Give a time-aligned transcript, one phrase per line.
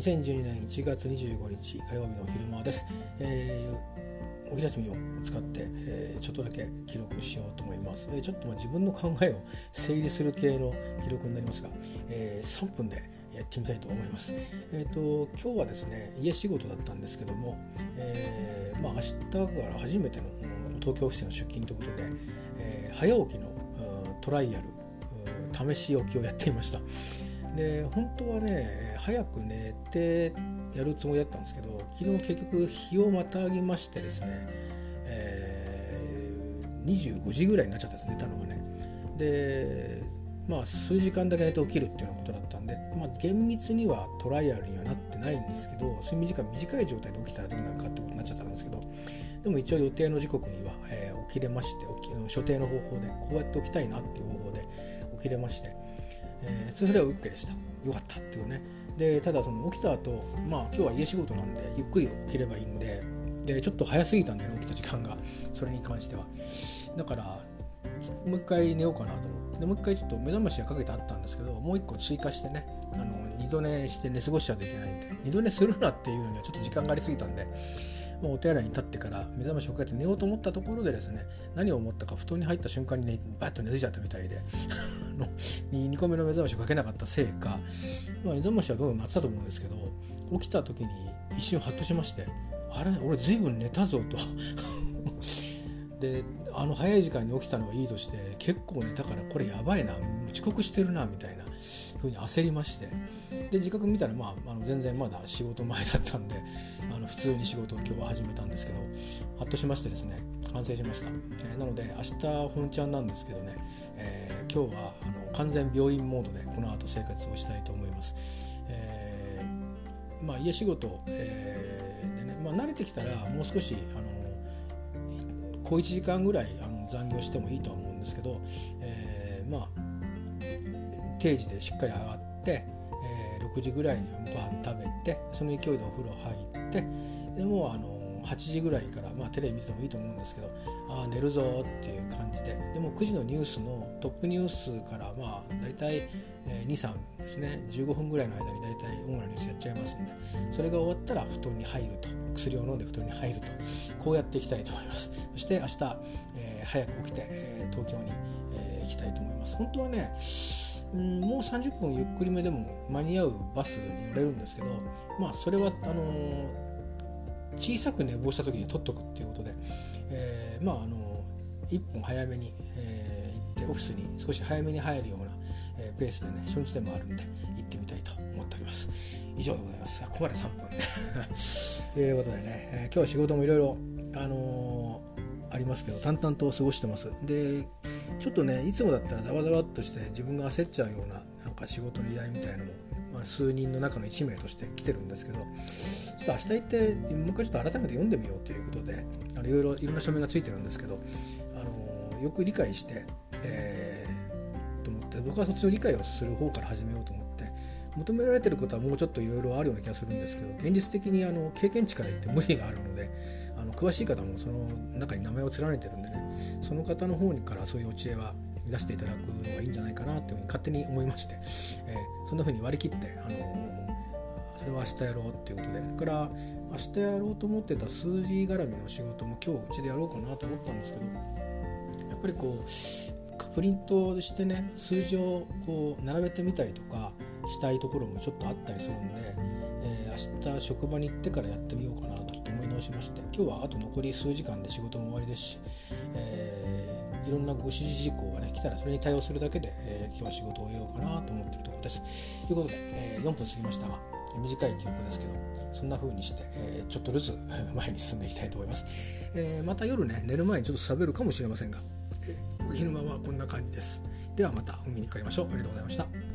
[0.00, 2.86] 2012年1月25日火曜日の昼間です、
[3.18, 9.42] えー、お昼休みを使って、えー、ちょっとだけ記録しようと思います、えー、ちょっとまあ自分の考えを
[9.72, 10.72] 整理する系の
[11.04, 11.68] 記録になりますが、
[12.08, 12.96] えー、3分で
[13.34, 14.32] やってみたいと思います。
[14.72, 17.58] えっ、ー、と今日はですね家仕事だったんですけども、
[17.98, 19.14] えー、まあ明日
[19.60, 20.24] から初めての
[20.80, 22.08] 東京オフィスの出勤ということで、
[22.58, 23.50] えー、早起きの
[24.22, 24.58] トライア
[25.66, 27.29] ル試し置きをやっていました。
[27.56, 30.32] で本当はね早く寝て
[30.74, 34.28] やるつもりだったんですけど昨日結局日をまたぎましてですね、
[35.06, 38.60] えー、25時ぐらいになっちゃったんです寝たのがね。
[39.16, 40.02] で
[40.48, 48.80] まあ数時間だけ寝て起きるっていうようなことだったんで、まあ、厳密にはトライアルにはなってないんですけど睡眠時間短い状態で起きたらどうなるかってことになっちゃったんですけど
[49.44, 54.66] でも一応予定の時刻には、えー、起きれまして起き所定の方法でこうやって起きたいなっていう方法で
[55.18, 55.72] 起きれまして
[56.42, 57.52] えー、それは OK でした。
[57.86, 58.62] よかったっていうね。
[58.98, 63.02] でただその起きた後まあ今日は家仕事なんでゆっくり起きればいいんで
[63.46, 65.16] でちょっと早すぎたんだよね起きた時間が。
[65.52, 66.24] それに関しては。
[66.96, 67.24] だから
[68.26, 69.60] もう一回寝ようかなと思って。
[69.60, 73.04] でもう一回ちょっと目覚ましがかけてあったんですけどもう一個追加してねあの
[73.36, 77.46] 二度寝して寝過ごしちゃうといけないんで二度寝するなっていうのにはちょっと時間がありすぎたんで
[78.22, 84.40] もうお手洗いに立ってから目覚ましをかけて寝ようと思ったところでですね何を思ったか布団に入った瞬間にねバッと寝てちゃったみたいで
[85.72, 87.58] 2, 個目の目覚ましをかけなかったせいか、
[88.24, 89.76] まあ、目覚ましはどんどん鳴ってたと思うんですけど
[90.38, 90.88] 起きた時に
[91.32, 92.26] 一瞬ハッとしまして
[92.72, 94.16] あれ俺ずいぶん寝たぞと。
[96.00, 96.24] で
[96.54, 99.94] あの早い時間に起きたのはいいとして結構寝たからこれやばいな
[100.32, 101.44] 遅刻してるなみたいな
[102.00, 102.88] ふうに焦りまして。
[103.50, 106.34] で自覚見たら、まあ、あの全然まだ仕事前だったんで
[107.20, 108.78] 通に仕事を今日は始めたんですけど
[109.38, 110.18] ハッとしましてですね
[110.52, 113.54] 反省しました、えー、なので明日本ちゃんなんですけどね、
[113.96, 128.40] えー、今日はあの完全病院モードでこの後生活をしたいと思います、えー、まあ、家仕事、えーでね、まあ、慣れてきたらもう少しあの小1時間ぐらいあの残業してもいいとは思うんですけど、
[128.80, 129.68] えまあ
[131.20, 132.64] 定時でしっかり上がって、
[133.40, 136.82] えー、6時ぐらいにご飯食べてその勢いでお風呂入って
[137.40, 140.50] でもあの8時ぐらいから、まあ、テレビ見ててもいいと思うんですけど
[140.90, 142.54] ああ寝るぞっていう感じで。
[142.74, 146.02] でも9時のニュースのトップニュースからまあ大体、
[146.68, 147.48] 23ですね。
[147.70, 150.12] 15分ぐらいの間に大体主なニュースやっちゃいますんで。
[150.52, 152.08] それが終わったら布団に入ると。
[152.34, 153.46] 薬を飲んで布団に入ると。
[153.98, 155.10] こうやっていきたいと思います。
[155.32, 155.96] そして明日、
[156.36, 158.12] えー、早く起きて、えー、東京に、
[158.54, 159.56] えー、行きたいと思います。
[159.56, 160.12] 本当はね
[160.94, 164.68] うんもう30分ゆっくりめでも間に合うバスに乗れるんですけど
[165.18, 166.69] まあそれはあのー、
[167.60, 169.52] 小さく寝坊した時に取っとくっていうことで、
[170.10, 171.24] えー、まああの、
[171.70, 175.26] 1本早めに、えー、行ってオフィスに少し早めに入るような、
[175.78, 177.22] えペースでね初日でもあるんで
[177.56, 179.24] 行ってみたいと思っております。
[179.36, 180.02] 以上でございます。
[180.02, 180.68] ここまで3分
[181.94, 183.76] ということでね、え今日は仕事もいろいろ
[184.14, 185.00] あの
[185.50, 187.12] ありますけど淡々と過ごしてます。
[187.24, 187.64] で
[188.18, 192.70] ちょっとねいつもだったらざわざわっとして自分が焦っちゃうようななんか仕事の依頼みたいなのも、
[193.12, 195.44] まあ、数人の中の1名として来てるんですけどちょ
[196.22, 199.06] っと明日行ってもう一回ちょっと改めて読んでみようということで
[199.48, 200.98] いろいろいろんな署名がついてるんですけど
[201.56, 203.04] あのよく理解して、
[203.42, 207.29] えー、と思って僕はそっちの理解をする方から始めようと思って
[207.96, 213.10] 求められてることはもうちょっといろいろあるような気がするんですけど現実的にあの経験値から言って無理があるので
[213.56, 218.34] あの詳しい方もその中に名前を連ねてるんでねその方の方にからそういうお知恵は
[218.68, 226.30] 出していただくのがいいんじゃないかなというふうに勝手に思いまして、えー、そんなふうに割り切って、あのー、それは明日やろうっていうことでそれから
[226.70, 231.06] 明日やろうと思ってた数字絡みの仕事も今日うちでやろうかなと思ったんですけど
[232.08, 237.12] やっぱりこうプリントしてね数字をこう並べてみたりとか
[237.50, 239.20] したいところもちょっとあったりするんで、
[239.82, 245.58] えー、明日職場に行ってからやってみようかなと思い直しまして今日はあと残り数時間で仕事も終わりですし、
[246.14, 252.46] えー、いろんなご指示事項がね来たらそれに対応するだけで、えー、今日は仕事を終えようかなと思っているところです。
[252.46, 253.98] ということで、えー、4分過ぎましたが
[254.38, 255.32] 短い記録ですけど
[255.72, 257.38] そんな風にして、え、ちょっとずつ
[257.74, 261.78] 前に進んでいきたいと思います、え、また夜ね寝る前にちょっと喋るかもしれませんが、
[262.68, 264.02] お昼間はこんな感じです。
[264.36, 265.46] ではまたお見にかかりましょう。
[265.46, 266.29] ありがとうございました。